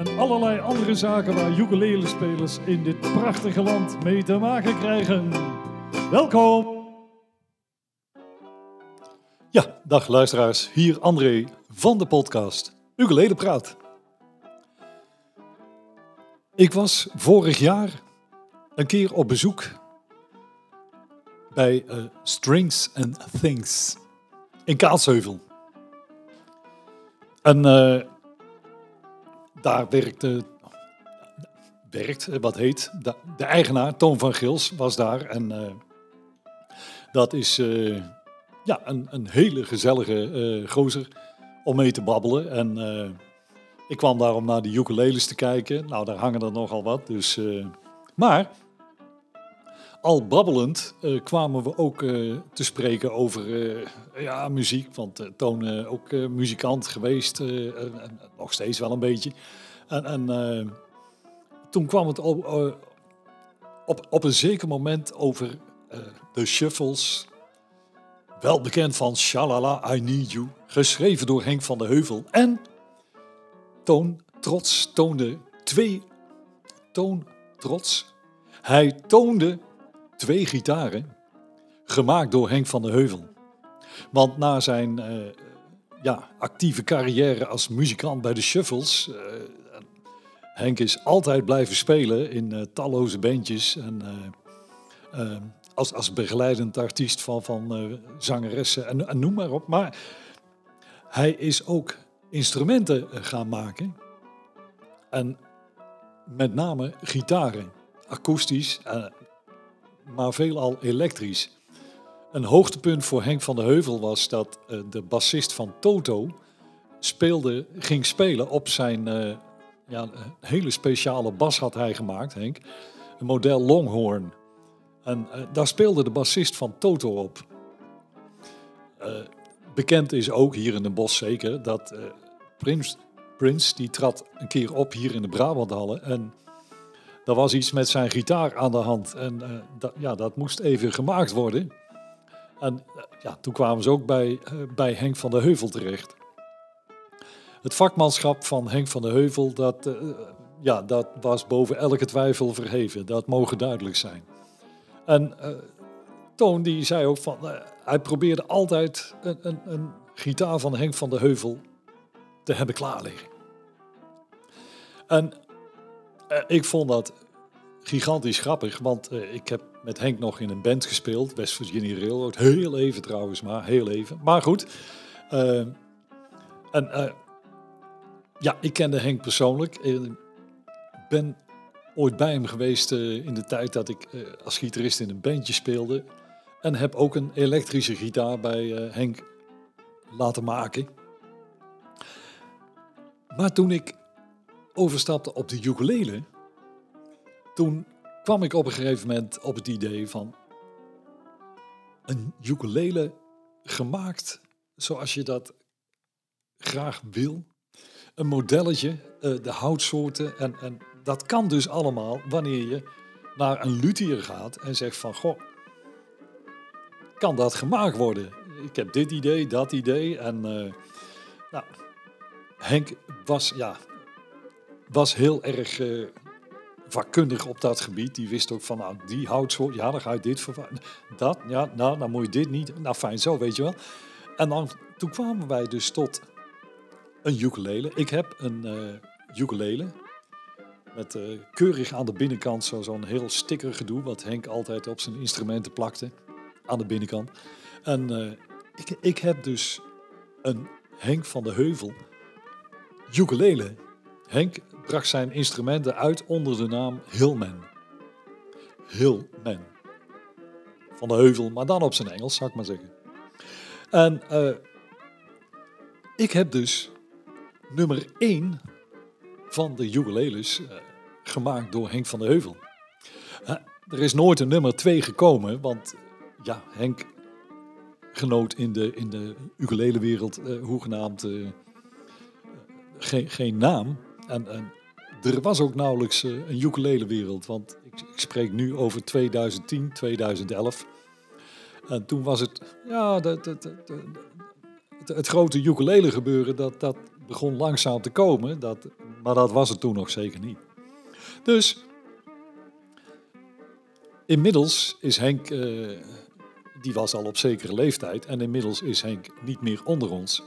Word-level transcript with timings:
en 0.00 0.18
allerlei 0.18 0.60
andere 0.60 0.94
zaken 0.94 1.34
waar 1.34 1.58
ukulele-spelers 1.58 2.58
in 2.64 2.82
dit 2.82 3.00
prachtige 3.00 3.62
land 3.62 4.04
mee 4.04 4.22
te 4.22 4.38
maken 4.38 4.78
krijgen. 4.78 5.30
Welkom! 6.10 6.78
Ja, 9.50 9.80
dag 9.84 10.08
luisteraars, 10.08 10.72
hier 10.72 11.00
André 11.00 11.44
van 11.68 11.98
de 11.98 12.06
podcast 12.06 12.76
Ukulele 12.96 13.34
Praat. 13.34 13.76
Ik 16.54 16.72
was 16.72 17.08
vorig 17.14 17.58
jaar 17.58 18.02
een 18.74 18.86
keer 18.86 19.14
op 19.14 19.28
bezoek 19.28 19.64
bij 21.54 21.84
eh, 21.88 21.96
Strings 22.22 22.90
and 22.94 23.40
Things 23.40 23.96
in 24.64 24.76
Kaatsheuvel. 24.76 25.40
En 27.42 27.64
eh, 27.64 28.09
daar 29.62 29.86
werkte, 29.88 30.42
werkt, 31.90 32.28
wat 32.40 32.56
heet, 32.56 32.90
de, 33.36 33.44
eigenaar, 33.44 33.96
Toon 33.96 34.18
van 34.18 34.34
Gils, 34.34 34.70
was 34.76 34.96
daar. 34.96 35.20
En 35.20 35.50
uh, 35.50 35.70
dat 37.12 37.32
is 37.32 37.58
uh, 37.58 38.02
ja, 38.64 38.80
een, 38.84 39.06
een, 39.10 39.28
hele 39.28 39.64
gezellige 39.64 40.30
uh, 40.30 40.68
gozer 40.68 41.08
om 41.64 41.76
mee 41.76 41.92
te 41.92 42.02
babbelen. 42.02 42.50
En 42.50 43.18
ik 43.88 43.96
kwam 43.96 44.18
daar 44.18 44.34
om 44.34 44.44
naar 44.44 44.62
de 44.62 44.76
ukuleles 44.76 45.26
te 45.26 45.34
kijken. 45.34 45.86
Nou, 45.86 46.04
daar 46.04 46.16
hangen 46.16 46.40
er 46.40 46.52
nogal 46.52 46.82
wat. 46.82 47.06
Dus, 47.06 47.40
maar 48.14 48.50
al 50.00 50.26
babbelend 50.26 50.94
kwamen 51.24 51.62
we 51.62 51.78
ook 51.78 51.98
te 52.52 52.64
spreken 52.64 53.12
over 53.12 53.44
ja, 54.16 54.48
muziek. 54.48 54.94
Want 54.94 55.30
Toon 55.36 55.86
ook 55.86 56.12
muzikant 56.12 56.86
geweest, 56.86 57.42
nog 58.38 58.52
steeds 58.52 58.78
wel 58.78 58.92
een 58.92 58.98
beetje. 58.98 59.32
En, 59.88 60.04
en 60.04 60.72
toen 61.70 61.86
kwam 61.86 62.06
het 62.06 62.18
op, 62.18 62.46
op, 63.86 64.06
op 64.10 64.24
een 64.24 64.32
zeker 64.32 64.68
moment 64.68 65.14
over 65.14 65.58
de 66.32 66.46
shuffles. 66.46 67.28
Wel 68.40 68.60
bekend 68.60 68.96
van 68.96 69.16
Shalala, 69.16 69.94
I 69.94 70.00
Need 70.00 70.32
You. 70.32 70.48
Geschreven 70.66 71.26
door 71.26 71.44
Henk 71.44 71.62
van 71.62 71.78
de 71.78 71.86
Heuvel. 71.86 72.24
En 72.30 72.60
Toon 73.82 74.20
Trots 74.40 74.92
toonde 74.92 75.38
twee... 75.64 76.02
Toon 76.92 77.26
Trots. 77.56 78.14
Hij 78.62 78.92
toonde 79.06 79.58
twee 80.20 80.46
gitaren. 80.46 81.16
Gemaakt 81.84 82.30
door 82.30 82.50
Henk 82.50 82.66
van 82.66 82.82
de 82.82 82.90
Heuvel. 82.90 83.24
Want 84.10 84.36
na 84.36 84.60
zijn 84.60 85.00
uh, 85.00 85.26
ja, 86.02 86.28
actieve 86.38 86.84
carrière 86.84 87.46
als 87.46 87.68
muzikant 87.68 88.22
bij 88.22 88.34
de 88.34 88.40
Shuffles. 88.40 89.08
Uh, 89.08 89.16
Henk 90.40 90.78
is 90.78 91.04
altijd 91.04 91.44
blijven 91.44 91.76
spelen 91.76 92.30
in 92.30 92.54
uh, 92.54 92.62
talloze 92.72 93.18
bandjes. 93.18 93.76
En, 93.76 94.02
als, 95.74 95.94
als 95.94 96.12
begeleidend 96.12 96.78
artiest 96.78 97.22
van, 97.22 97.42
van 97.42 97.98
zangeressen 98.18 98.86
en, 98.86 99.08
en, 99.08 99.18
noem 99.18 99.34
maar 99.34 99.50
op. 99.50 99.66
Maar 99.66 99.96
hij 101.08 101.30
is 101.30 101.66
ook 101.66 101.96
instrumenten 102.30 103.08
gaan 103.10 103.48
maken. 103.48 103.96
En 105.10 105.38
met 106.36 106.54
name 106.54 106.92
gitaren. 107.02 107.72
Akoestisch, 108.08 108.80
maar 110.14 110.32
veelal 110.32 110.76
elektrisch. 110.80 111.50
Een 112.32 112.44
hoogtepunt 112.44 113.04
voor 113.04 113.22
Henk 113.22 113.42
van 113.42 113.56
de 113.56 113.62
Heuvel 113.62 114.00
was 114.00 114.28
dat 114.28 114.58
uh, 114.68 114.80
de 114.90 115.02
bassist 115.02 115.52
van 115.52 115.72
Toto 115.80 116.28
speelde, 116.98 117.66
ging 117.78 118.06
spelen 118.06 118.50
op 118.50 118.68
zijn 118.68 119.06
uh, 119.06 119.36
ja, 119.88 120.02
een 120.02 120.10
hele 120.40 120.70
speciale 120.70 121.32
bas 121.32 121.58
had 121.58 121.74
hij 121.74 121.94
gemaakt, 121.94 122.34
Henk. 122.34 122.58
Een 123.18 123.26
model 123.26 123.60
Longhorn. 123.60 124.32
En 125.04 125.26
uh, 125.34 125.42
daar 125.52 125.66
speelde 125.66 126.04
de 126.04 126.10
bassist 126.10 126.56
van 126.56 126.74
Toto 126.78 127.14
op. 127.14 127.44
bekend 129.74 130.12
is 130.12 130.30
ook 130.30 130.54
hier 130.54 130.74
in 130.74 130.82
de 130.82 130.90
bos 130.90 131.16
zeker 131.16 131.62
dat 131.62 131.94
Prins, 132.58 132.96
Prince 133.38 133.74
die 133.74 133.90
trad 133.90 134.24
een 134.34 134.48
keer 134.48 134.74
op 134.74 134.92
hier 134.92 135.14
in 135.14 135.22
de 135.22 135.28
Brabanthallen 135.28 136.02
en 136.02 136.32
er 137.24 137.34
was 137.34 137.54
iets 137.54 137.72
met 137.72 137.88
zijn 137.88 138.10
gitaar 138.10 138.56
aan 138.56 138.70
de 138.70 138.76
hand 138.76 139.14
en 139.14 139.62
dat, 139.78 139.92
ja, 139.98 140.14
dat 140.14 140.36
moest 140.36 140.60
even 140.60 140.92
gemaakt 140.92 141.32
worden. 141.32 141.72
En 142.60 142.84
ja, 143.22 143.36
toen 143.40 143.52
kwamen 143.52 143.82
ze 143.82 143.90
ook 143.90 144.06
bij, 144.06 144.28
uh, 144.28 144.38
bij 144.74 144.92
Henk 144.92 145.16
van 145.16 145.30
de 145.30 145.40
Heuvel 145.40 145.68
terecht. 145.68 146.14
Het 147.62 147.74
vakmanschap 147.74 148.44
van 148.44 148.68
Henk 148.68 148.88
van 148.88 149.02
de 149.02 149.10
Heuvel, 149.10 149.52
dat, 149.54 149.90
ja, 150.60 150.82
dat 150.82 151.08
was 151.20 151.46
boven 151.46 151.76
elke 151.76 152.04
twijfel 152.04 152.54
verheven. 152.54 153.06
Dat 153.06 153.26
mogen 153.26 153.58
duidelijk 153.58 153.96
zijn. 153.96 154.24
En 155.06 155.34
Toon 156.34 156.62
die 156.62 156.84
zei 156.84 157.06
ook 157.06 157.18
van, 157.18 157.38
hij 157.84 157.98
probeerde 157.98 158.46
altijd 158.46 159.14
een, 159.22 159.38
een, 159.42 159.60
een 159.64 159.90
gitaar 160.14 160.58
van 160.58 160.76
Henk 160.76 160.94
van 160.94 161.10
de 161.10 161.18
Heuvel 161.18 161.58
te 162.44 162.52
hebben 162.52 162.74
klaarliggen. 162.74 163.28
En 165.06 165.32
ik 166.46 166.64
vond 166.64 166.88
dat 166.88 167.12
gigantisch 167.82 168.38
grappig, 168.38 168.78
want 168.78 169.12
uh, 169.12 169.34
ik 169.34 169.48
heb 169.48 169.62
met 169.82 169.98
Henk 169.98 170.18
nog 170.18 170.40
in 170.40 170.50
een 170.50 170.62
band 170.62 170.86
gespeeld, 170.86 171.34
West 171.34 171.54
Virginia 171.54 171.98
Railroad. 171.98 172.36
Heel 172.36 172.78
even 172.78 173.02
trouwens, 173.02 173.42
maar 173.42 173.64
heel 173.64 173.90
even. 173.90 174.20
Maar 174.24 174.42
goed. 174.42 174.66
Uh, 175.32 175.66
en 176.72 177.14
ja, 178.38 178.56
ik 178.60 178.72
kende 178.72 178.98
Henk 178.98 179.22
persoonlijk. 179.22 179.76
Ik 179.76 180.10
ben 181.08 181.36
ooit 181.94 182.16
bij 182.16 182.32
hem 182.32 182.46
geweest 182.46 182.92
in 182.92 183.34
de 183.34 183.44
tijd 183.44 183.72
dat 183.72 183.88
ik 183.88 184.08
als 184.44 184.58
gitarist 184.58 185.00
in 185.00 185.10
een 185.10 185.20
bandje 185.20 185.52
speelde. 185.52 186.04
En 186.60 186.74
heb 186.74 186.94
ook 186.94 187.14
een 187.14 187.30
elektrische 187.34 187.94
gitaar 187.96 188.40
bij 188.40 188.66
Henk 188.92 189.22
laten 190.10 190.44
maken. 190.44 190.88
Maar 193.36 193.52
toen 193.52 193.70
ik 193.70 193.94
overstapte 194.72 195.34
op 195.34 195.48
de 195.48 195.62
ukulele, 195.62 196.22
toen 197.54 197.86
kwam 198.22 198.42
ik 198.42 198.52
op 198.52 198.66
een 198.66 198.72
gegeven 198.72 199.08
moment 199.08 199.40
op 199.40 199.54
het 199.54 199.68
idee 199.68 200.08
van 200.08 200.34
een 202.04 202.34
ukulele 202.42 203.12
gemaakt 203.62 204.40
zoals 204.76 205.14
je 205.14 205.22
dat 205.22 205.54
graag 206.58 207.00
wil. 207.10 207.44
Een 208.14 208.26
modelletje, 208.26 208.88
uh, 209.20 209.42
de 209.42 209.50
houtsoorten. 209.50 210.38
En, 210.38 210.54
en 210.60 210.78
dat 211.02 211.26
kan 211.26 211.48
dus 211.48 211.68
allemaal 211.68 212.20
wanneer 212.28 212.68
je 212.68 212.82
naar 213.36 213.64
een 213.64 213.80
luthier 213.80 214.22
gaat 214.22 214.56
en 214.56 214.76
zegt 214.76 214.96
van... 214.96 215.14
Goh, 215.14 215.40
kan 217.18 217.36
dat 217.36 217.54
gemaakt 217.54 217.96
worden? 217.96 218.32
Ik 218.62 218.76
heb 218.76 218.92
dit 218.92 219.10
idee, 219.10 219.46
dat 219.46 219.72
idee. 219.72 220.18
En 220.18 220.36
uh, 220.36 220.72
nou, 221.50 221.64
Henk 222.56 222.92
was, 223.24 223.52
ja, 223.56 223.76
was 224.92 225.14
heel 225.14 225.42
erg... 225.42 225.78
Uh, 225.78 226.06
vakkundig 226.92 227.46
op 227.46 227.60
dat 227.60 227.80
gebied. 227.80 228.14
Die 228.14 228.28
wist 228.28 228.52
ook 228.52 228.62
van, 228.62 228.78
nou, 228.78 228.96
die 229.06 229.26
houtsoort, 229.26 229.74
ja, 229.74 229.90
dan 229.90 230.00
ga 230.00 230.12
je 230.12 230.20
dit 230.20 230.40
vervangen. 230.40 230.78
Dat, 231.16 231.38
ja, 231.48 231.70
nou, 231.76 231.98
dan 231.98 232.10
moet 232.10 232.24
je 232.24 232.30
dit 232.30 232.50
niet. 232.50 232.78
Nou, 232.78 232.94
fijn 232.94 233.18
zo, 233.18 233.38
weet 233.38 233.56
je 233.56 233.62
wel. 233.62 233.74
En 234.36 234.48
dan, 234.48 234.70
toen 234.96 235.10
kwamen 235.10 235.48
wij 235.48 235.64
dus 235.64 235.90
tot 235.90 236.20
een 237.22 237.40
ukulele. 237.40 237.90
Ik 237.94 238.10
heb 238.10 238.34
een 238.38 238.60
uh, 238.64 239.40
ukulele 239.40 239.86
met 240.94 241.14
uh, 241.14 241.38
keurig 241.52 241.92
aan 241.92 242.06
de 242.06 242.12
binnenkant 242.12 242.64
zo'n 242.80 243.04
heel 243.04 243.28
sticker 243.28 243.74
gedoe, 243.74 244.02
wat 244.02 244.22
Henk 244.22 244.46
altijd 244.46 244.86
op 244.86 245.00
zijn 245.00 245.20
instrumenten 245.20 245.72
plakte, 245.72 246.10
aan 246.66 246.78
de 246.78 246.86
binnenkant. 246.86 247.30
En 247.82 248.10
ik, 248.74 248.96
ik 249.00 249.18
heb 249.18 249.42
dus 249.42 249.80
een 250.42 250.68
Henk 250.96 251.24
van 251.24 251.42
de 251.42 251.52
Heuvel 251.52 251.92
ukulele. 253.18 253.74
Henk 254.30 254.58
bracht 254.86 255.08
zijn 255.08 255.32
instrumenten 255.32 255.94
uit 255.94 256.26
onder 256.26 256.56
de 256.56 256.66
naam 256.66 257.00
Hillman. 257.08 257.64
Hillman. 258.86 259.58
Van 260.94 261.08
de 261.08 261.14
heuvel, 261.14 261.50
maar 261.50 261.66
dan 261.66 261.82
op 261.82 261.94
zijn 261.94 262.08
Engels, 262.08 262.34
zou 262.34 262.50
ik 262.50 262.56
maar 262.56 262.64
zeggen. 262.64 262.90
En 263.90 264.22
uh, 264.32 264.50
ik 266.16 266.30
heb 266.30 266.50
dus 266.50 266.90
nummer 267.74 268.06
1 268.18 268.60
van 269.48 269.74
de 269.74 269.94
ukuleles 269.94 270.60
uh, 270.60 270.68
gemaakt 271.22 271.72
door 271.72 271.90
Henk 271.90 272.06
van 272.06 272.18
de 272.18 272.26
Heuvel. 272.26 272.56
Uh, 273.42 273.50
er 273.88 274.02
is 274.02 274.14
nooit 274.14 274.40
een 274.40 274.48
nummer 274.48 274.74
2 274.76 275.02
gekomen, 275.02 275.60
want 275.60 275.94
ja, 276.42 276.62
Henk 276.70 277.04
genoot 278.12 278.54
in 278.54 278.72
de, 278.72 278.92
in 278.94 279.10
de 279.10 279.34
ukulelewereld 279.56 280.40
uh, 280.40 280.62
hoegenaamd 280.62 281.26
geen, 282.98 283.28
geen 283.28 283.56
naam. 283.56 283.96
En, 284.30 284.48
en, 284.48 284.72
er 285.22 285.40
was 285.40 285.60
ook 285.60 285.74
nauwelijks 285.74 286.22
een 286.22 286.62
ukulelewereld, 286.62 287.46
want 287.46 287.76
ik, 287.84 288.04
spreek 288.14 288.52
nu 288.52 288.76
over 288.76 289.04
2010, 289.04 289.92
2011. 289.92 290.86
En 291.88 292.06
toen 292.06 292.22
was 292.22 292.40
het, 292.40 292.62
ja, 292.88 293.20
de, 293.20 293.40
de, 293.40 293.76
het, 295.04 295.26
grote 295.26 295.62
ukulele 295.62 296.10
gebeuren, 296.10 296.56
dat, 296.56 296.80
dat 296.80 296.96
begon 297.26 297.56
langzaam 297.56 298.02
te 298.02 298.10
komen. 298.10 298.58
Dat, 298.58 298.86
maar 299.22 299.34
dat 299.34 299.52
was 299.52 299.68
het 299.68 299.80
toen 299.80 299.94
nog 299.94 300.10
zeker 300.10 300.40
niet. 300.40 300.58
Dus 301.42 301.84
inmiddels 304.26 304.96
is 305.00 305.16
Henk, 305.16 305.50
uh, 305.50 305.90
die 306.80 306.92
was 306.92 307.14
al 307.14 307.24
op 307.24 307.36
zekere 307.36 307.74
leeftijd. 307.74 308.26
En 308.26 308.40
inmiddels 308.40 308.82
is 308.82 309.02
Henk 309.02 309.26
niet 309.44 309.60
meer 309.60 309.80
onder 309.84 310.10
ons. 310.10 310.42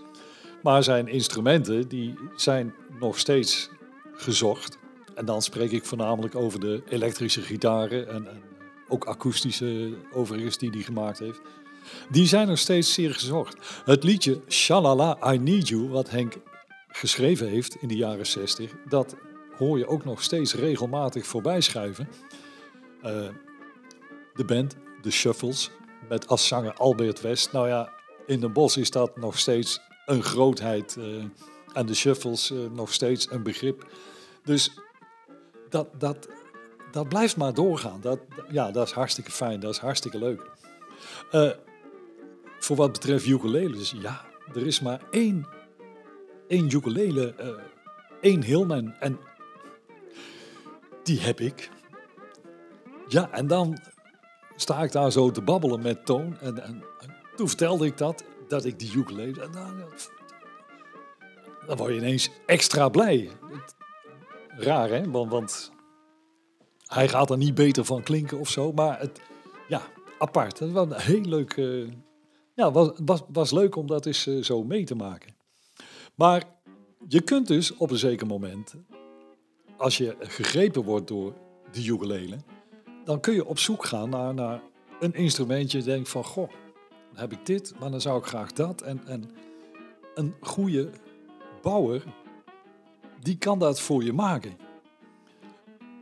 Maar 0.64 0.84
zijn 0.84 1.08
instrumenten 1.08 1.88
die 1.88 2.16
zijn 2.36 2.74
nog 3.00 3.20
steeds 3.20 3.70
gezocht. 4.14 4.78
En 5.16 5.26
dan 5.26 5.42
spreek 5.42 5.72
ik 5.72 5.86
voornamelijk 5.86 6.36
over 6.36 6.60
de 6.60 6.84
elektrische 6.90 7.42
gitaren 7.42 8.08
en, 8.10 8.28
ook 8.88 9.06
akoestische 9.06 9.94
overigens 10.14 10.58
die 10.58 10.70
hij 10.70 10.82
gemaakt 10.82 11.20
heeft. 11.20 11.42
Die 12.10 12.26
zijn 12.26 12.48
nog 12.48 12.58
steeds 12.58 12.94
zeer 12.94 13.14
gezocht. 13.14 13.56
Het 13.86 14.04
liedje 14.04 14.42
Shalala 14.48 15.34
I 15.34 15.38
Need 15.38 15.68
You, 15.68 15.88
wat 15.88 16.10
Henk 16.10 16.36
geschreven 16.88 17.48
heeft 17.48 17.76
in 17.76 17.88
de 17.88 17.96
jaren 17.96 18.26
60, 18.26 18.72
dat 18.90 19.16
hoor 19.58 19.78
je 19.78 19.88
ook 19.88 20.06
nog 20.06 20.22
steeds 20.24 20.54
regelmatig 20.54 21.26
voorbij 21.26 21.62
schuiven. 21.62 22.08
Uh, 23.04 23.28
de 24.34 24.46
band, 24.46 24.76
de 25.02 25.12
Shuffles, 25.12 25.72
met 26.10 26.28
als 26.28 26.48
zanger 26.48 26.74
Albert 26.74 27.22
West. 27.22 27.52
Nou 27.52 27.68
ja, 27.68 27.92
in 28.26 28.40
de 28.40 28.50
bos 28.50 28.78
is 28.78 28.90
dat 28.90 29.18
nog 29.18 29.40
steeds 29.40 29.82
een 30.06 30.24
grootheid. 30.24 30.98
En 31.74 31.86
de 31.86 31.94
Shuffles 31.94 32.52
uh, 32.52 32.70
nog 32.72 32.94
steeds 32.94 33.32
een 33.32 33.44
begrip. 33.44 33.88
Dus 34.44 34.72
dat, 35.70 36.00
dat, 36.00 36.28
dat 36.92 37.10
blijft 37.10 37.38
maar 37.38 37.54
doorgaan. 37.54 38.02
Dat, 38.02 38.20
ja, 38.50 38.72
dat 38.72 38.88
is 38.88 38.94
hartstikke 38.94 39.32
fijn, 39.32 39.60
dat 39.60 39.74
is 39.74 39.80
hartstikke 39.80 40.18
leuk. 40.18 40.52
Uh, 41.32 41.52
voor 42.60 42.76
wat 42.76 42.92
betreft 42.92 43.26
ukuleles, 43.26 43.94
ja, 44.02 44.22
er 44.54 44.66
is 44.66 44.80
maar 44.80 45.02
één, 45.12 45.48
één 46.48 46.70
ukulele, 46.70 47.34
uh, 47.40 47.48
één 48.22 48.44
Hillman 48.44 48.94
en 49.00 49.20
die 51.04 51.20
heb 51.20 51.40
ik. 51.40 51.70
Ja, 53.08 53.32
en 53.32 53.48
dan 53.48 53.78
sta 54.56 54.84
ik 54.84 54.92
daar 54.92 55.12
zo 55.12 55.32
te 55.32 55.42
babbelen 55.42 55.82
met 55.82 56.06
Toon 56.06 56.38
en, 56.40 56.64
en, 56.64 56.84
toen 57.36 57.48
vertelde 57.48 57.86
ik 57.86 57.98
dat, 57.98 58.24
dat 58.54 58.66
ik 58.66 58.80
die 58.80 58.94
ukulele, 58.96 59.50
dan, 59.50 59.78
word 61.78 61.94
je 61.94 61.98
ineens 62.00 62.30
extra 62.46 62.90
blij. 62.90 63.30
Raar 64.48 64.90
hè, 64.90 65.12
want, 65.12 65.32
want 65.32 65.72
hij 66.86 67.10
gaat 67.10 67.30
er 67.30 67.38
niet 67.38 67.56
beter 67.56 67.86
van 67.86 68.04
klinken 68.04 68.40
of 68.40 68.50
zo, 68.50 68.72
maar 68.72 69.00
het, 69.00 69.22
ja, 69.68 69.82
apart. 70.20 70.60
Het 70.60 70.72
was 70.72 70.88
een 70.90 71.00
heel 71.00 71.22
leuk, 71.22 71.56
uh, 71.56 71.92
ja, 72.56 72.72
was, 72.72 72.92
was, 73.06 73.22
was 73.28 73.52
leuk 73.52 73.76
om 73.76 73.88
dat 73.88 74.06
eens 74.06 74.28
uh, 74.28 74.44
zo 74.44 74.64
mee 74.64 74.84
te 74.84 74.96
maken. 74.96 75.36
Maar 76.16 76.44
je 77.08 77.22
kunt 77.22 77.48
dus 77.48 77.76
op 77.76 77.92
een 77.92 77.98
zeker 77.98 78.28
moment, 78.28 78.76
als 79.78 79.98
je 79.98 80.16
gegrepen 80.20 80.84
wordt 80.84 81.08
door 81.08 81.34
de 81.72 81.86
ukulele, 81.86 82.38
dan 83.04 83.20
kun 83.20 83.34
je 83.34 83.46
op 83.46 83.60
zoek 83.60 83.86
gaan 83.86 84.10
naar, 84.10 84.34
naar 84.34 84.62
een 85.00 85.14
instrumentje. 85.14 85.84
Denk 85.84 86.08
van, 86.08 86.24
goh, 86.24 86.50
heb 87.14 87.32
ik 87.32 87.46
dit, 87.46 87.74
maar 87.80 87.92
dan 87.92 88.02
zou 88.02 88.20
ik 88.20 88.26
graag 88.26 88.52
dat. 88.52 88.82
En, 88.82 89.02
en 89.08 89.30
een 90.16 90.34
goede 90.42 90.90
bouwer, 91.62 92.04
die 93.20 93.38
kan 93.38 93.60
dat 93.60 93.82
voor 93.82 94.04
je 94.04 94.14
maken. 94.14 94.58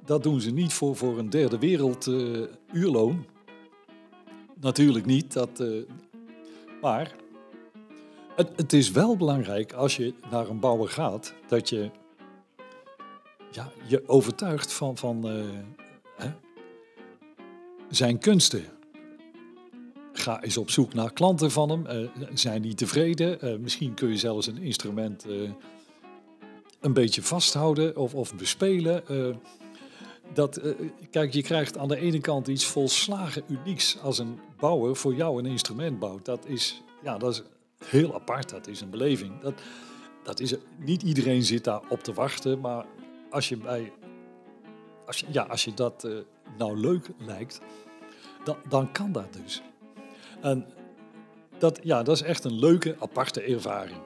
Dat 0.05 0.23
doen 0.23 0.41
ze 0.41 0.51
niet 0.51 0.73
voor, 0.73 0.95
voor 0.95 1.17
een 1.17 1.29
derde 1.29 1.59
wereld 1.59 2.07
uh, 2.07 2.47
uurloon. 2.71 3.25
Natuurlijk 4.59 5.05
niet. 5.05 5.33
Dat, 5.33 5.59
uh, 5.59 5.83
maar 6.81 7.15
het, 8.35 8.49
het, 8.55 8.73
is 8.73 8.91
wel 8.91 9.17
belangrijk 9.17 9.73
als 9.73 9.95
je 9.95 10.13
naar 10.29 10.49
een 10.49 10.59
bouwer 10.59 10.89
gaat, 10.89 11.33
dat 11.47 11.69
je 11.69 11.91
ja, 13.51 13.71
je 13.87 14.03
overtuigt 14.07 14.73
van, 14.73 14.97
van 14.97 15.27
uh, 15.27 15.43
hè, 16.15 16.31
zijn 17.89 18.17
kunsten. 18.19 18.65
Ga 20.21 20.41
eens 20.41 20.57
op 20.57 20.69
zoek 20.69 20.93
naar 20.93 21.13
klanten 21.13 21.51
van 21.51 21.69
hem. 21.69 22.09
zijn 22.33 22.61
die 22.61 22.73
tevreden? 22.73 23.61
misschien 23.61 23.93
kun 23.93 24.09
je 24.09 24.17
zelfs 24.17 24.47
een 24.47 24.61
instrument 24.61 25.25
een 26.79 26.93
beetje 26.93 27.21
vasthouden 27.21 27.97
of, 27.97 28.15
of 28.15 28.35
bespelen 28.35 29.03
dat, 30.33 30.61
kijk, 31.09 31.33
je 31.33 31.41
krijgt 31.41 31.77
aan 31.77 31.87
de 31.87 31.97
ene 31.97 32.19
kant 32.19 32.47
iets 32.47 32.65
volslagen 32.65 33.43
unieks 33.47 33.99
als 33.99 34.19
een 34.19 34.39
bouwer 34.57 34.95
voor 34.95 35.15
jou 35.15 35.39
een 35.39 35.45
instrument 35.45 35.99
bouwt. 35.99 36.25
Dat 36.25 36.45
is, 36.45 36.81
ja, 37.03 37.17
dat 37.17 37.33
is 37.33 37.43
heel 37.85 38.13
apart, 38.13 38.49
dat 38.49 38.67
is 38.67 38.81
een 38.81 38.89
beleving. 38.89 39.39
Dat, 39.39 39.53
dat 40.23 40.39
is, 40.39 40.55
niet 40.77 41.01
iedereen 41.01 41.43
zit 41.43 41.63
daar 41.63 41.81
op 41.89 42.03
te 42.03 42.13
wachten, 42.13 42.59
maar 42.59 42.85
als 43.29 43.49
je, 43.49 43.57
bij, 43.57 43.91
als 45.05 45.19
je, 45.19 45.25
ja, 45.31 45.43
als 45.43 45.63
je 45.63 45.73
dat 45.73 46.07
nou 46.57 46.77
leuk 46.77 47.09
lijkt, 47.17 47.59
dan, 48.43 48.57
dan 48.69 48.91
kan 48.91 49.11
dat 49.11 49.33
dus. 49.43 49.61
En 50.41 50.65
dat, 51.57 51.79
ja, 51.83 52.03
dat 52.03 52.15
is 52.15 52.21
echt 52.21 52.43
een 52.43 52.59
leuke, 52.59 52.95
aparte 52.99 53.41
ervaring. 53.41 53.99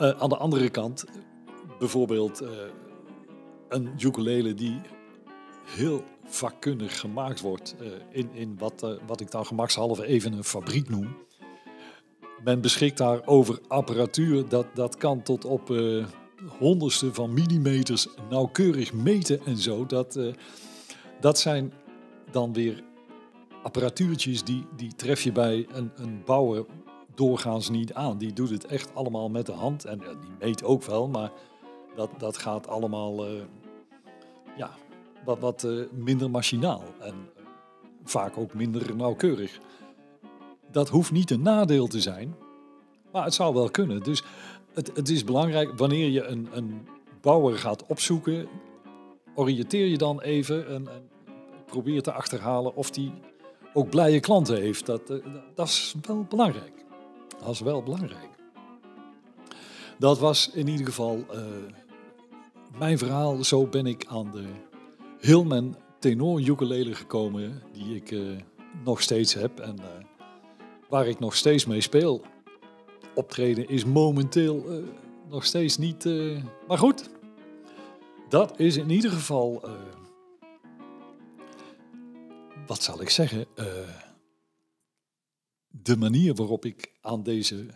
Uh, 0.00 0.10
aan 0.10 0.28
de 0.28 0.36
andere 0.36 0.70
kant, 0.70 1.04
bijvoorbeeld 1.78 2.42
een 3.68 3.90
ukulele 3.98 4.54
die 4.54 4.80
heel 5.64 6.04
vakkundig 6.24 7.00
gemaakt 7.00 7.40
wordt 7.40 7.74
uh, 7.80 7.88
in, 8.10 8.30
in 8.32 8.58
wat, 8.58 8.82
uh, 8.84 8.90
wat 9.06 9.20
ik 9.20 9.30
dan 9.30 9.46
gemakshalve 9.46 10.06
even 10.06 10.32
een 10.32 10.44
fabriek 10.44 10.88
noem. 10.88 11.16
Men 12.44 12.60
beschikt 12.60 12.98
daar 12.98 13.26
over 13.26 13.58
apparatuur 13.68 14.48
dat, 14.48 14.66
dat 14.74 14.96
kan 14.96 15.22
tot 15.22 15.44
op 15.44 15.70
uh, 15.70 16.06
honderdste 16.58 17.14
van 17.14 17.32
millimeters 17.32 18.08
nauwkeurig 18.30 18.92
meten 18.92 19.40
en 19.44 19.56
zo. 19.56 19.86
Dat, 19.86 20.18
dat 21.20 21.38
zijn 21.38 21.72
dan 22.30 22.52
weer 22.52 22.82
apparatuurtjes 23.62 24.44
die, 24.44 24.66
die 24.76 24.94
tref 24.94 25.22
je 25.22 25.32
bij 25.32 25.66
een, 25.72 25.90
een 25.94 26.22
bouwer 26.24 26.64
doorgaans 27.14 27.70
niet 27.70 27.94
aan. 27.94 28.18
Die 28.18 28.32
doet 28.32 28.50
het 28.50 28.66
echt 28.66 28.94
allemaal 28.94 29.28
met 29.28 29.46
de 29.46 29.52
hand 29.52 29.84
en 29.84 29.98
die 29.98 30.34
meet 30.38 30.64
ook 30.64 30.82
wel, 30.82 31.08
maar 31.08 31.32
dat, 31.94 32.10
dat 32.18 32.36
gaat 32.36 32.68
allemaal 32.68 33.26
ja, 34.56 34.70
wat, 35.24 35.38
wat 35.38 35.64
uh, 35.64 35.84
minder 35.92 36.30
machinaal 36.30 36.84
en 37.00 37.14
vaak 38.04 38.36
ook 38.36 38.54
minder 38.54 38.96
nauwkeurig. 38.96 39.58
Dat 40.70 40.88
hoeft 40.88 41.12
niet 41.12 41.30
een 41.30 41.42
nadeel 41.42 41.86
te 41.86 42.00
zijn, 42.00 42.34
maar 43.12 43.24
het 43.24 43.34
zou 43.34 43.54
wel 43.54 43.70
kunnen. 43.70 44.02
Dus 44.02 44.22
het, 44.72 44.90
het 44.96 45.08
is 45.08 45.24
belangrijk 45.24 45.78
wanneer 45.78 46.08
je 46.08 46.24
een, 46.24 46.48
een 46.52 46.88
bouwer 47.20 47.58
gaat 47.58 47.86
opzoeken, 47.86 48.48
oriënteer 49.34 49.86
je 49.86 49.98
dan 49.98 50.20
even 50.20 50.68
en, 50.68 50.88
en 50.88 51.08
probeer 51.66 52.02
te 52.02 52.12
achterhalen 52.12 52.76
of 52.76 52.90
die 52.90 53.12
ook 53.72 53.90
blije 53.90 54.20
klanten 54.20 54.56
heeft. 54.56 54.86
Dat, 54.86 55.10
uh, 55.10 55.24
dat 55.54 55.66
is 55.66 55.94
wel 56.06 56.26
belangrijk. 56.28 56.84
Dat 57.40 57.50
is 57.50 57.60
wel 57.60 57.82
belangrijk. 57.82 58.28
Dat 59.98 60.18
was 60.18 60.50
in 60.50 60.68
ieder 60.68 60.86
geval 60.86 61.24
mijn 62.78 62.98
verhaal, 62.98 63.44
zo 63.44 63.66
ben 63.66 63.86
ik 63.86 64.06
aan 64.08 64.30
de 64.30 64.44
Hillman 65.20 65.76
tenor 65.98 66.40
ukulele 66.40 66.94
gekomen, 66.94 67.62
die 67.72 67.94
ik 67.94 68.10
uh, 68.10 68.36
nog 68.84 69.02
steeds 69.02 69.34
heb 69.34 69.60
en 69.60 69.76
waar 70.88 71.06
ik 71.06 71.18
nog 71.18 71.36
steeds 71.36 71.66
mee 71.66 71.80
speel. 71.80 72.22
Optreden 73.14 73.68
is 73.68 73.84
momenteel 73.84 74.84
nog 75.28 75.44
steeds 75.44 75.78
niet, 75.78 76.04
maar 76.68 76.78
goed. 76.78 77.10
Dat 78.28 78.58
is 78.58 78.76
in 78.76 78.90
ieder 78.90 79.10
geval, 79.10 79.62
wat 82.70 82.82
zal 82.82 83.00
ik 83.00 83.10
zeggen, 83.10 83.46
de 85.68 85.96
manier 85.96 86.34
waarop 86.34 86.64
ik 86.64 86.92
aan 87.00 87.22
deze 87.22 87.66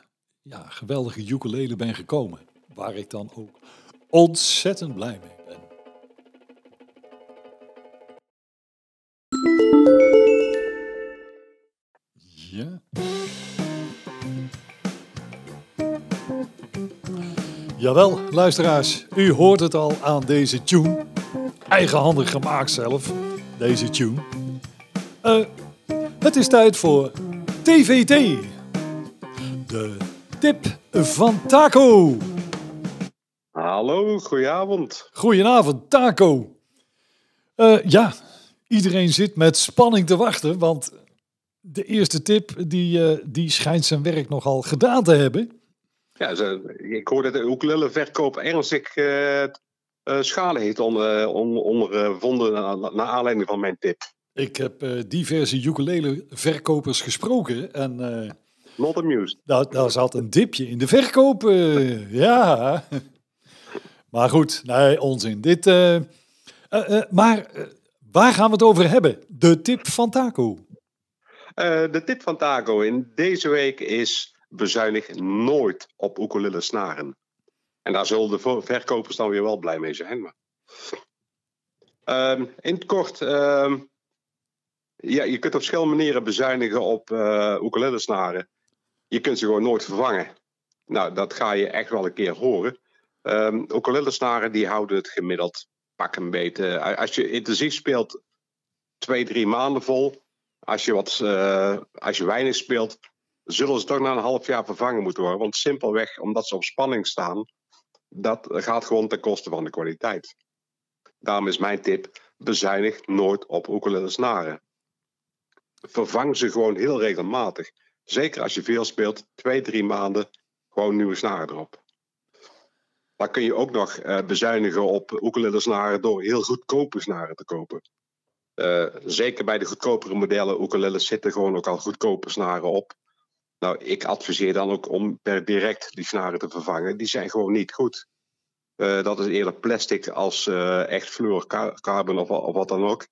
ja, 0.43 0.69
geweldige 0.69 1.27
ukulele 1.27 1.77
ben 1.77 1.95
gekomen. 1.95 2.41
Waar 2.75 2.95
ik 2.95 3.11
dan 3.11 3.31
ook 3.35 3.59
ontzettend 4.09 4.95
blij 4.95 5.21
mee 5.21 5.47
ben. 5.47 5.59
Ja. 12.51 12.83
Jawel, 17.77 18.21
luisteraars, 18.31 19.07
u 19.17 19.31
hoort 19.33 19.61
het 19.61 19.75
al 19.75 19.93
aan 20.03 20.25
deze 20.25 20.63
tune. 20.63 21.07
Eigenhandig 21.69 22.31
gemaakt 22.31 22.71
zelf, 22.71 23.13
deze 23.59 23.91
tune. 23.91 24.44
Uh, 25.25 25.45
het 26.19 26.37
is 26.37 26.49
tijd 26.49 26.77
voor 26.77 27.11
TVT. 27.63 28.09
De 29.67 29.97
tip 30.39 30.65
van 30.93 31.47
Taco. 31.47 32.17
Hallo, 33.51 34.19
goedenavond. 34.19 35.09
Goedenavond, 35.13 35.91
Taco. 35.91 36.57
Uh, 37.57 37.85
ja, 37.85 38.13
iedereen 38.69 39.09
zit 39.09 39.37
met 39.37 39.57
spanning 39.57 40.07
te 40.07 40.17
wachten, 40.17 40.59
want 40.59 40.93
de 41.61 41.85
eerste 41.85 42.23
tip 42.23 42.51
die, 42.67 42.99
uh, 42.99 43.19
die 43.25 43.51
schijnt 43.51 43.85
zijn 43.85 44.03
werk 44.03 44.29
nogal 44.29 44.63
gedaan 44.63 45.03
te 45.03 45.15
hebben. 45.15 45.61
Ja, 46.13 46.29
ik 46.77 47.09
hoor 47.09 47.23
dat 47.23 47.33
de 47.33 47.41
ukulele 47.41 47.91
verkoop 47.91 48.37
ernstig 48.37 48.97
uh, 48.97 49.45
schade 50.21 50.61
heeft 50.61 50.79
onder, 50.79 51.29
ondervonden 51.29 52.53
naar 52.95 53.07
aanleiding 53.07 53.47
van 53.47 53.61
mijn 53.61 53.77
tip. 53.79 54.13
Ik 54.35 54.57
heb 54.57 54.85
diverse 55.09 55.63
ukulele 55.63 56.27
verkopers 56.29 57.01
gesproken 57.01 57.73
en... 57.73 57.97
Not 58.77 58.97
amused. 58.97 59.41
Daar, 59.45 59.71
daar 59.71 59.91
zat 59.91 60.15
een 60.15 60.31
dipje 60.31 60.69
in 60.69 60.79
de 60.79 60.87
verkoop, 60.87 61.43
ja. 62.25 62.85
Maar 64.11 64.29
goed, 64.29 64.61
nee, 64.65 65.01
onzin. 65.01 65.41
Dit, 65.41 65.67
maar 67.11 67.51
waar 68.13 68.33
gaan 68.33 68.47
we 68.47 68.53
het 68.53 68.63
over 68.63 68.91
hebben? 68.91 69.25
De 69.29 69.61
tip 69.61 69.87
van 69.87 70.11
Taco. 70.11 70.59
de 71.55 72.03
tip 72.05 72.23
van 72.23 72.37
Taco 72.37 72.81
in 72.81 73.13
deze 73.15 73.49
week 73.49 73.81
is 73.81 74.35
bezuinig 74.49 75.15
nooit 75.19 75.87
op 75.97 76.19
ukulele 76.19 76.61
snaren. 76.61 77.17
En 77.83 77.93
daar 77.93 78.07
zullen 78.07 78.31
de 78.31 78.63
verkopers 78.63 79.17
dan 79.17 79.29
weer 79.29 79.43
wel 79.43 79.59
blij 79.59 79.79
mee 79.79 79.95
zijn. 79.95 80.21
Maar... 80.21 80.35
Um, 82.05 82.55
in 82.61 82.75
het 82.75 82.87
kort, 82.87 83.21
ehm, 83.21 83.79
ja, 85.07 85.25
je 85.25 85.39
kunt 85.39 85.55
op 85.55 85.61
verschillende 85.61 85.95
manieren 85.95 86.25
bezuinigen 86.25 86.81
op 86.81 87.11
uh. 87.11 87.59
Je 89.09 89.21
kunt 89.21 89.39
ze 89.39 89.47
gewoon 89.47 89.63
nooit 89.63 89.85
vervangen. 89.85 90.37
Nou, 90.87 91.15
dat 91.15 91.35
ga 91.35 91.53
je 91.53 91.69
echt 91.69 91.91
wel 91.91 92.05
een 92.05 92.15
keer 92.15 92.33
horen. 92.33 92.79
Um, 93.23 93.67
die 94.53 94.67
houden 94.67 94.97
het 94.97 95.09
gemiddeld 95.09 95.67
pak 95.97 96.17
een 96.17 96.31
beetje. 96.31 96.97
Als 96.97 97.15
je 97.15 97.31
intensief 97.31 97.73
speelt, 97.73 98.23
twee, 98.99 99.25
drie 99.25 99.47
maanden 99.47 99.83
vol. 99.83 100.23
Als 100.59 100.85
je, 100.85 100.93
wat, 100.93 101.21
uh, 101.23 101.79
als 101.93 102.17
je 102.17 102.25
weinig 102.25 102.55
speelt, 102.55 102.99
zullen 103.45 103.81
ze 103.81 103.87
toch 103.87 103.99
na 103.99 104.13
een 104.13 104.19
half 104.19 104.47
jaar 104.47 104.65
vervangen 104.65 105.03
moeten 105.03 105.23
worden. 105.23 105.41
Want 105.41 105.57
simpelweg 105.57 106.19
omdat 106.19 106.47
ze 106.47 106.55
op 106.55 106.65
spanning 106.65 107.07
staan, 107.07 107.45
dat 108.09 108.47
gaat 108.51 108.85
gewoon 108.85 109.09
ten 109.09 109.21
koste 109.21 109.51
van 109.51 109.65
de 109.65 109.71
kwaliteit. 109.71 110.37
Daarom 111.19 111.49
is 111.49 111.59
mijn 111.59 111.81
tip, 111.81 112.19
bezuinig 112.37 113.07
nooit 113.07 113.47
op 113.47 113.69
ukulele 113.69 114.09
snaren. 114.09 114.63
Vervang 115.87 116.37
ze 116.37 116.51
gewoon 116.51 116.77
heel 116.77 117.01
regelmatig. 117.01 117.71
Zeker 118.05 118.43
als 118.43 118.55
je 118.55 118.63
veel 118.63 118.85
speelt, 118.85 119.27
twee, 119.35 119.61
drie 119.61 119.85
maanden, 119.85 120.29
gewoon 120.69 120.97
nieuwe 120.97 121.15
snaren 121.15 121.49
erop. 121.49 121.83
Dan 123.17 123.31
kun 123.31 123.43
je 123.43 123.55
ook 123.55 123.71
nog 123.71 124.05
uh, 124.05 124.27
bezuinigen 124.27 124.83
op 124.83 125.21
ukulele 125.23 125.61
snaren 125.61 126.01
door 126.01 126.23
heel 126.23 126.43
goedkope 126.43 127.01
snaren 127.01 127.37
te 127.37 127.45
kopen. 127.45 127.81
Uh, 128.55 128.87
zeker 129.05 129.45
bij 129.45 129.59
de 129.59 129.65
goedkopere 129.65 130.15
modellen 130.15 130.63
ukuleles 130.63 131.07
zitten 131.07 131.33
gewoon 131.33 131.57
ook 131.57 131.67
al 131.67 131.79
goedkope 131.79 132.31
snaren 132.31 132.71
op. 132.71 132.93
Nou, 133.59 133.79
ik 133.79 134.05
adviseer 134.05 134.53
dan 134.53 134.71
ook 134.71 134.89
om 134.89 135.19
per 135.23 135.45
direct 135.45 135.95
die 135.95 136.05
snaren 136.05 136.39
te 136.39 136.49
vervangen. 136.49 136.97
Die 136.97 137.07
zijn 137.07 137.31
gewoon 137.31 137.53
niet 137.53 137.73
goed. 137.73 138.07
Uh, 138.77 139.03
dat 139.03 139.19
is 139.19 139.27
eerder 139.27 139.55
plastic 139.55 140.09
als 140.09 140.47
echt 140.87 141.09
fluorocarbon 141.09 142.19
of, 142.19 142.31
of, 142.31 142.55
wat 142.55 142.69
dan 142.69 142.85
ook. 142.85 143.07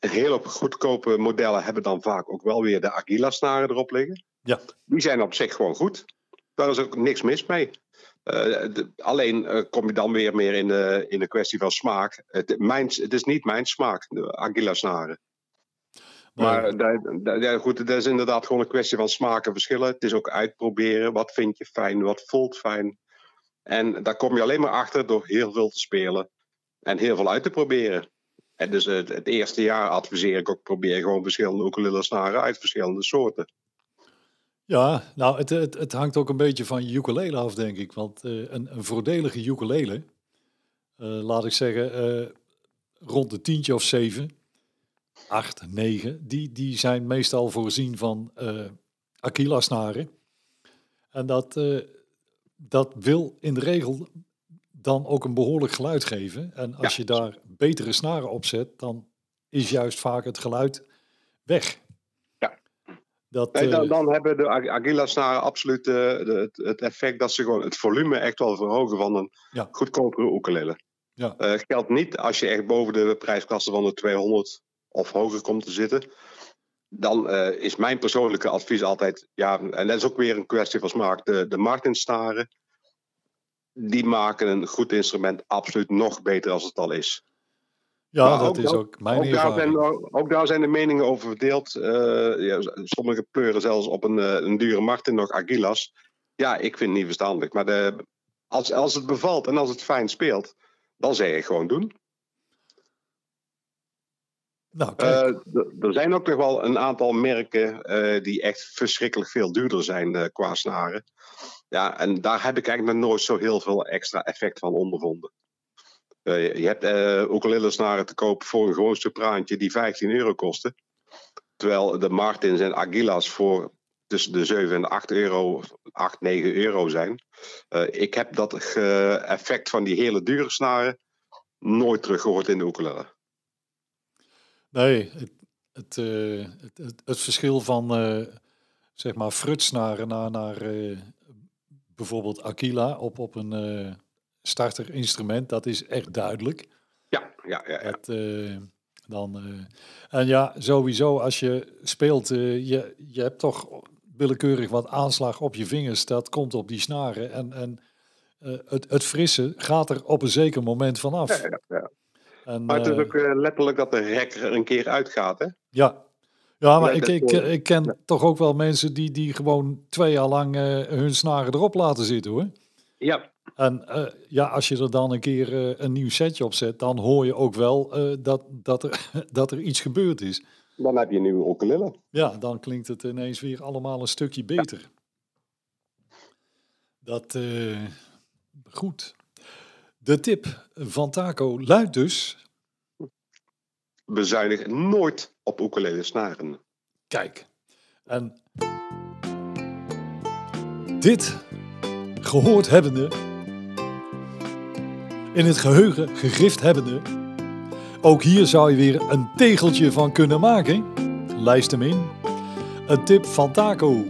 Uh, 0.00 0.10
hele 0.10 0.40
goedkope 0.44 1.16
modellen 1.16 1.62
hebben 1.62 1.82
dan 1.82 2.02
vaak 2.02 2.32
ook 2.32 2.42
wel 2.42 2.62
weer 2.62 2.80
de 2.80 2.92
Agila 2.92 3.30
snaren 3.30 3.70
erop 3.70 3.90
liggen. 3.90 4.24
Ja. 4.42 4.60
Die 4.84 5.00
zijn 5.00 5.22
op 5.22 5.34
zich 5.34 5.54
gewoon 5.54 5.74
goed. 5.74 6.04
Daar 6.54 6.70
is 6.70 6.78
ook 6.78 6.96
niks 6.96 7.22
mis 7.22 7.46
mee. 7.46 7.70
De, 8.22 8.92
alleen 8.96 9.66
kom 9.70 9.86
je 9.86 9.92
dan 9.92 10.12
weer 10.12 10.34
meer 10.34 10.54
in 10.54 10.68
de, 10.68 11.04
in 11.08 11.18
de 11.18 11.28
kwestie 11.28 11.58
van 11.58 11.70
smaak. 11.70 12.22
Het, 12.26 12.58
mijn, 12.58 12.86
het 12.86 13.12
is 13.12 13.24
niet 13.24 13.44
mijn 13.44 13.66
smaak, 13.66 14.06
de 14.08 14.36
Agila 14.36 14.74
snaren. 14.74 15.20
Maar 16.34 16.76
dat, 16.76 17.42
ja, 17.42 17.58
goed, 17.58 17.86
dat 17.86 17.96
is 17.96 18.06
inderdaad 18.06 18.46
gewoon 18.46 18.62
een 18.62 18.68
kwestie 18.68 18.96
van 18.96 19.08
smaken 19.08 19.52
verschillen. 19.52 19.88
Het 19.88 20.04
is 20.04 20.14
ook 20.14 20.30
uitproberen. 20.30 21.12
Wat 21.12 21.32
vind 21.32 21.58
je 21.58 21.64
fijn? 21.64 22.02
Wat 22.02 22.22
voelt 22.26 22.56
fijn? 22.56 22.98
En 23.62 24.02
daar 24.02 24.16
kom 24.16 24.36
je 24.36 24.42
alleen 24.42 24.60
maar 24.60 24.70
achter 24.70 25.06
door 25.06 25.26
heel 25.26 25.52
veel 25.52 25.68
te 25.68 25.78
spelen 25.78 26.30
en 26.80 26.98
heel 26.98 27.16
veel 27.16 27.30
uit 27.30 27.42
te 27.42 27.50
proberen. 27.50 28.10
En 28.60 28.70
dus 28.70 28.84
het, 28.84 29.26
eerste 29.26 29.62
jaar 29.62 29.88
adviseer 29.88 30.38
ik 30.38 30.48
ook 30.48 30.62
probeer 30.62 31.00
gewoon 31.00 31.22
verschillende 31.22 31.64
ukulele 31.64 32.02
snaren 32.02 32.40
uit 32.40 32.58
verschillende 32.58 33.02
soorten. 33.02 33.52
Ja, 34.64 35.12
nou, 35.14 35.38
het, 35.38 35.50
het, 35.50 35.92
hangt 35.92 36.16
ook 36.16 36.28
een 36.28 36.36
beetje 36.36 36.64
van 36.64 36.88
je 36.88 36.94
ukulele 36.94 37.36
af, 37.36 37.54
denk 37.54 37.76
ik. 37.76 37.92
Want 37.92 38.24
uh, 38.24 38.50
een, 38.50 38.76
een 38.76 38.84
voordelige 38.84 39.44
ukulele, 39.44 39.94
uh, 39.94 40.02
laat 41.22 41.44
ik 41.44 41.52
zeggen, 41.52 42.18
uh, 42.20 42.26
rond 42.98 43.30
de 43.30 43.40
tientje 43.40 43.74
of 43.74 43.82
zeven, 43.82 44.30
8, 45.28 45.72
9, 45.72 46.26
die, 46.26 46.52
die 46.52 46.78
zijn 46.78 47.06
meestal 47.06 47.50
voorzien 47.50 47.98
van 47.98 48.32
Aquila-snaren. 49.20 50.10
En 51.10 51.26
dat, 51.26 51.60
dat 52.56 52.94
wil 52.94 53.36
in 53.40 53.54
de 53.54 53.60
regel 53.60 54.08
dan 54.82 55.06
ook 55.06 55.24
een 55.24 55.34
behoorlijk 55.34 55.72
geluid 55.72 56.04
geven. 56.04 56.52
En 56.54 56.74
als 56.74 56.96
ja. 56.96 57.02
je 57.02 57.04
daar 57.04 57.38
betere 57.44 57.92
snaren 57.92 58.30
op 58.30 58.44
zet, 58.44 58.78
dan 58.78 59.08
is 59.48 59.70
juist 59.70 60.00
vaak 60.00 60.24
het 60.24 60.38
geluid 60.38 60.86
weg. 61.42 61.80
Ja. 62.38 62.58
Dat, 63.28 63.52
nee, 63.52 63.68
dan, 63.68 63.88
dan, 63.88 64.12
hebben 64.12 64.36
de 64.36 64.48
Aquila-snaren 64.48 65.42
absoluut 65.42 65.86
uh, 65.86 65.94
de, 65.94 66.50
het 66.52 66.80
effect 66.80 67.18
dat 67.18 67.32
ze 67.32 67.42
gewoon 67.42 67.62
het 67.62 67.76
volume 67.76 68.18
echt 68.18 68.38
wel 68.38 68.56
verhogen 68.56 68.96
van 68.96 69.16
een 69.16 69.30
ja. 69.50 69.68
goedkopere 69.70 70.34
ukulele. 70.34 70.78
Ja. 71.12 71.34
Uh, 71.38 71.52
geldt 71.66 71.88
niet 71.88 72.16
als 72.16 72.38
je 72.38 72.48
echt 72.48 72.66
boven 72.66 72.92
de 72.92 73.16
prijsklasse 73.18 73.70
van 73.70 73.84
de 73.84 73.92
200 73.92 74.62
of 74.88 75.12
hoger 75.12 75.40
komt 75.40 75.64
te 75.64 75.70
zitten, 75.70 76.10
dan 76.88 77.30
uh, 77.30 77.50
is 77.50 77.76
mijn 77.76 77.98
persoonlijke 77.98 78.48
advies 78.48 78.82
altijd, 78.82 79.28
ja, 79.34 79.60
en 79.60 79.86
dat 79.86 79.96
is 79.96 80.04
ook 80.04 80.16
weer 80.16 80.36
een 80.36 80.46
kwestie 80.46 80.80
van 80.80 80.88
smaak, 80.88 81.24
de, 81.24 81.46
de 81.48 81.58
Martinstaren, 81.58 82.48
die 83.88 84.04
maken 84.04 84.48
een 84.48 84.66
goed 84.66 84.92
instrument 84.92 85.42
absoluut 85.46 85.90
nog 85.90 86.22
beter 86.22 86.52
als 86.52 86.64
het 86.64 86.78
al 86.78 86.90
is. 86.90 87.24
Ja, 88.08 88.28
maar 88.28 88.38
dat 88.38 88.48
ook, 88.48 88.56
is 88.56 88.72
ook 88.72 89.00
mijn 89.00 89.18
ook 89.18 89.30
daar, 89.32 89.52
zijn, 89.52 89.76
ook 90.14 90.30
daar 90.30 90.46
zijn 90.46 90.60
de 90.60 90.66
meningen 90.66 91.04
over 91.04 91.28
verdeeld. 91.28 91.74
Uh, 91.74 92.38
ja, 92.38 92.58
sommige 92.84 93.26
pleuren 93.30 93.60
zelfs 93.60 93.86
op 93.86 94.04
een, 94.04 94.18
uh, 94.18 94.34
een 94.34 94.56
dure 94.56 94.80
Martin 94.80 95.14
nog 95.14 95.30
Aguilas. 95.30 95.94
Ja, 96.34 96.56
ik 96.56 96.76
vind 96.76 96.90
het 96.90 96.98
niet 96.98 97.04
verstandig. 97.04 97.52
Maar 97.52 97.66
de, 97.66 98.04
als, 98.46 98.72
als 98.72 98.94
het 98.94 99.06
bevalt 99.06 99.46
en 99.46 99.56
als 99.56 99.68
het 99.68 99.82
fijn 99.82 100.08
speelt, 100.08 100.54
dan 100.96 101.14
zeg 101.14 101.34
je 101.34 101.42
gewoon 101.42 101.66
doen. 101.66 101.92
Nou, 104.70 104.94
uh, 104.96 105.34
er 105.80 105.92
zijn 105.92 106.14
ook 106.14 106.26
nog 106.26 106.36
wel 106.36 106.64
een 106.64 106.78
aantal 106.78 107.12
merken 107.12 107.92
uh, 107.92 108.22
die 108.22 108.42
echt 108.42 108.70
verschrikkelijk 108.74 109.30
veel 109.30 109.52
duurder 109.52 109.84
zijn 109.84 110.32
qua 110.32 110.54
snaren. 110.54 111.04
Ja, 111.70 111.98
en 111.98 112.20
daar 112.20 112.42
heb 112.42 112.58
ik 112.58 112.66
eigenlijk 112.66 112.98
nog 112.98 113.08
nooit 113.08 113.20
zo 113.20 113.38
heel 113.38 113.60
veel 113.60 113.86
extra 113.86 114.22
effect 114.22 114.58
van 114.58 114.74
ondervonden. 114.74 115.32
je 116.22 116.66
hebt 116.66 116.84
ukulele 117.30 117.70
snaren 117.70 118.06
te 118.06 118.14
koop 118.14 118.42
voor 118.42 118.68
een 118.68 118.74
gewoon 118.74 118.96
sopraantje 118.96 119.56
die 119.56 119.70
15 119.70 120.10
euro 120.10 120.34
kosten. 120.34 120.74
Terwijl 121.56 121.98
de 121.98 122.08
Martins 122.08 122.60
en 122.60 122.74
Aguilas 122.74 123.30
voor 123.30 123.72
tussen 124.06 124.32
de 124.32 124.44
7 124.44 124.74
en 124.74 124.88
8 124.88 125.10
euro, 125.10 125.62
8, 125.92 126.20
9 126.20 126.54
euro 126.54 126.88
zijn. 126.88 127.24
ik 127.90 128.14
heb 128.14 128.34
dat 128.34 128.54
effect 129.24 129.70
van 129.70 129.84
die 129.84 129.96
hele 129.96 130.22
dure 130.22 130.50
snaren 130.50 130.98
nooit 131.58 132.02
teruggehoord 132.02 132.48
in 132.48 132.58
de 132.58 132.64
ukulele. 132.64 133.06
Nee, 134.70 135.10
het, 135.12 135.32
het, 135.72 135.96
uh, 135.96 136.46
het, 137.04 137.20
verschil 137.20 137.60
van 137.60 138.00
uh, 138.00 138.26
zeg 138.94 139.14
maar 139.14 139.30
frutsnaren 139.30 140.08
naar, 140.08 140.30
naar 140.30 140.62
uh, 140.62 140.98
bijvoorbeeld 142.00 142.42
Aquila 142.42 142.98
op, 142.98 143.18
op 143.18 143.34
een 143.34 143.96
starterinstrument, 144.42 145.48
dat 145.48 145.66
is 145.66 145.86
echt 145.86 146.12
duidelijk. 146.12 146.68
Ja, 147.08 147.34
ja, 147.46 147.64
ja. 147.66 147.82
ja. 147.82 147.90
Het, 147.90 148.06
dan, 149.08 149.42
en 150.08 150.26
ja, 150.26 150.54
sowieso 150.58 151.18
als 151.18 151.40
je 151.40 151.78
speelt, 151.82 152.28
je, 152.28 152.94
je 153.06 153.22
hebt 153.22 153.38
toch 153.38 153.68
willekeurig 154.16 154.70
wat 154.70 154.86
aanslag 154.86 155.40
op 155.40 155.54
je 155.54 155.66
vingers, 155.66 156.04
dat 156.04 156.28
komt 156.28 156.54
op 156.54 156.68
die 156.68 156.80
snaren 156.80 157.32
en, 157.32 157.52
en 157.52 157.78
het, 158.66 158.90
het 158.90 159.04
frisse 159.04 159.52
gaat 159.56 159.90
er 159.90 160.04
op 160.04 160.22
een 160.22 160.28
zeker 160.28 160.62
moment 160.62 161.00
vanaf. 161.00 161.42
Ja, 161.42 161.48
ja, 161.48 161.60
ja. 161.68 161.90
En, 162.44 162.64
maar 162.64 162.76
het 162.76 162.86
is 162.86 162.96
ook 162.96 163.14
uh, 163.14 163.34
letterlijk 163.34 163.76
dat 163.76 163.90
de 163.90 164.00
rek 164.00 164.34
er 164.34 164.52
een 164.52 164.64
keer 164.64 164.88
uitgaat, 164.88 165.38
hè? 165.38 165.46
Ja, 165.68 166.04
ja 166.60 166.80
maar 166.80 166.94
ik, 166.94 167.06
ik, 167.06 167.30
ik 167.30 167.62
ken 167.62 167.84
ja. 167.84 167.96
toch 168.04 168.22
ook 168.22 168.38
wel 168.38 168.52
mensen 168.52 168.94
die, 168.94 169.10
die 169.10 169.32
gewoon 169.32 169.80
twee 169.88 170.12
jaar 170.12 170.28
lang 170.28 170.56
uh, 170.56 170.80
hun 170.80 171.14
snaren 171.14 171.54
erop 171.54 171.74
laten 171.74 172.04
zitten, 172.04 172.30
hoor. 172.30 172.50
Ja, 172.98 173.30
En 173.54 173.86
eh, 173.88 174.06
ja, 174.28 174.46
als 174.46 174.68
je 174.68 174.78
er 174.78 174.90
dan 174.90 175.12
een 175.12 175.20
keer 175.20 175.68
eh, 175.68 175.84
een 175.84 175.92
nieuw 175.92 176.10
setje 176.10 176.44
op 176.44 176.54
zet, 176.54 176.78
dan 176.78 176.98
hoor 176.98 177.26
je 177.26 177.34
ook 177.34 177.54
wel 177.54 177.96
eh, 177.96 178.16
dat, 178.18 178.42
dat, 178.48 178.82
er, 178.82 179.10
dat 179.32 179.50
er 179.50 179.60
iets 179.60 179.80
gebeurd 179.80 180.20
is. 180.20 180.44
dan 180.76 180.96
heb 180.96 181.10
je 181.10 181.16
een 181.16 181.22
nieuwe 181.22 181.50
ukulele. 181.50 181.94
Ja, 182.10 182.36
dan 182.38 182.60
klinkt 182.60 182.88
het 182.88 183.02
ineens 183.02 183.40
weer 183.40 183.62
allemaal 183.62 184.00
een 184.00 184.08
stukje 184.08 184.44
beter. 184.44 184.90
Dat, 187.10 187.34
eh, 187.34 187.82
goed. 188.70 189.14
De 189.98 190.20
tip 190.20 190.68
van 190.74 191.10
Taco 191.10 191.60
luidt 191.60 191.92
dus, 191.92 192.46
Bezuinig 194.12 194.66
nooit 194.66 195.34
op 195.42 195.60
ukulele 195.60 196.02
snaren. 196.02 196.60
kijk. 197.08 197.46
En 198.04 198.42
dit 200.98 201.36
gehoord 202.20 202.68
hebbende, 202.68 203.10
in 205.32 205.46
het 205.46 205.58
geheugen 205.58 206.16
gegrift 206.16 206.60
hebbende, 206.60 207.00
ook 208.00 208.22
hier 208.22 208.46
zou 208.46 208.70
je 208.70 208.76
weer 208.76 209.10
een 209.10 209.28
tegeltje 209.36 209.92
van 209.92 210.12
kunnen 210.12 210.40
maken. 210.40 210.84
Lijst 211.36 211.70
hem 211.70 211.82
in. 211.82 212.08
Een 212.86 213.04
tip 213.04 213.26
van 213.26 213.52
Taco. 213.52 214.04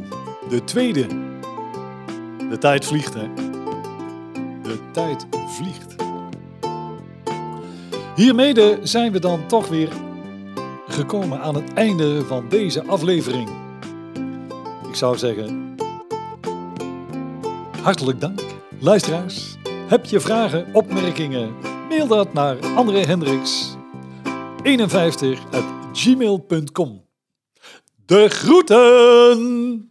De 0.48 0.64
tweede. 0.64 1.06
De 2.48 2.58
tijd 2.58 2.84
vliegt, 2.84 3.14
hè? 3.14 3.34
De 4.62 4.90
tijd 4.92 5.26
vliegt. 5.48 5.94
Hiermee 8.20 8.78
zijn 8.82 9.12
we 9.12 9.20
dan 9.20 9.46
toch 9.46 9.68
weer 9.68 9.92
gekomen 10.88 11.40
aan 11.40 11.54
het 11.54 11.72
einde 11.72 12.24
van 12.24 12.48
deze 12.48 12.84
aflevering. 12.84 13.48
Ik 14.88 14.94
zou 14.94 15.18
zeggen, 15.18 15.74
hartelijk 17.82 18.20
dank, 18.20 18.40
luisteraars. 18.80 19.56
Heb 19.88 20.04
je 20.04 20.20
vragen, 20.20 20.66
opmerkingen? 20.72 21.54
Mail 21.88 22.06
dat 22.06 22.32
naar 22.32 22.58
André 22.76 23.00
Hendricks 23.00 23.76
51 24.62 25.40
at 25.50 25.64
gmail.com. 25.92 27.04
De 28.06 28.28
groeten! 28.28 29.89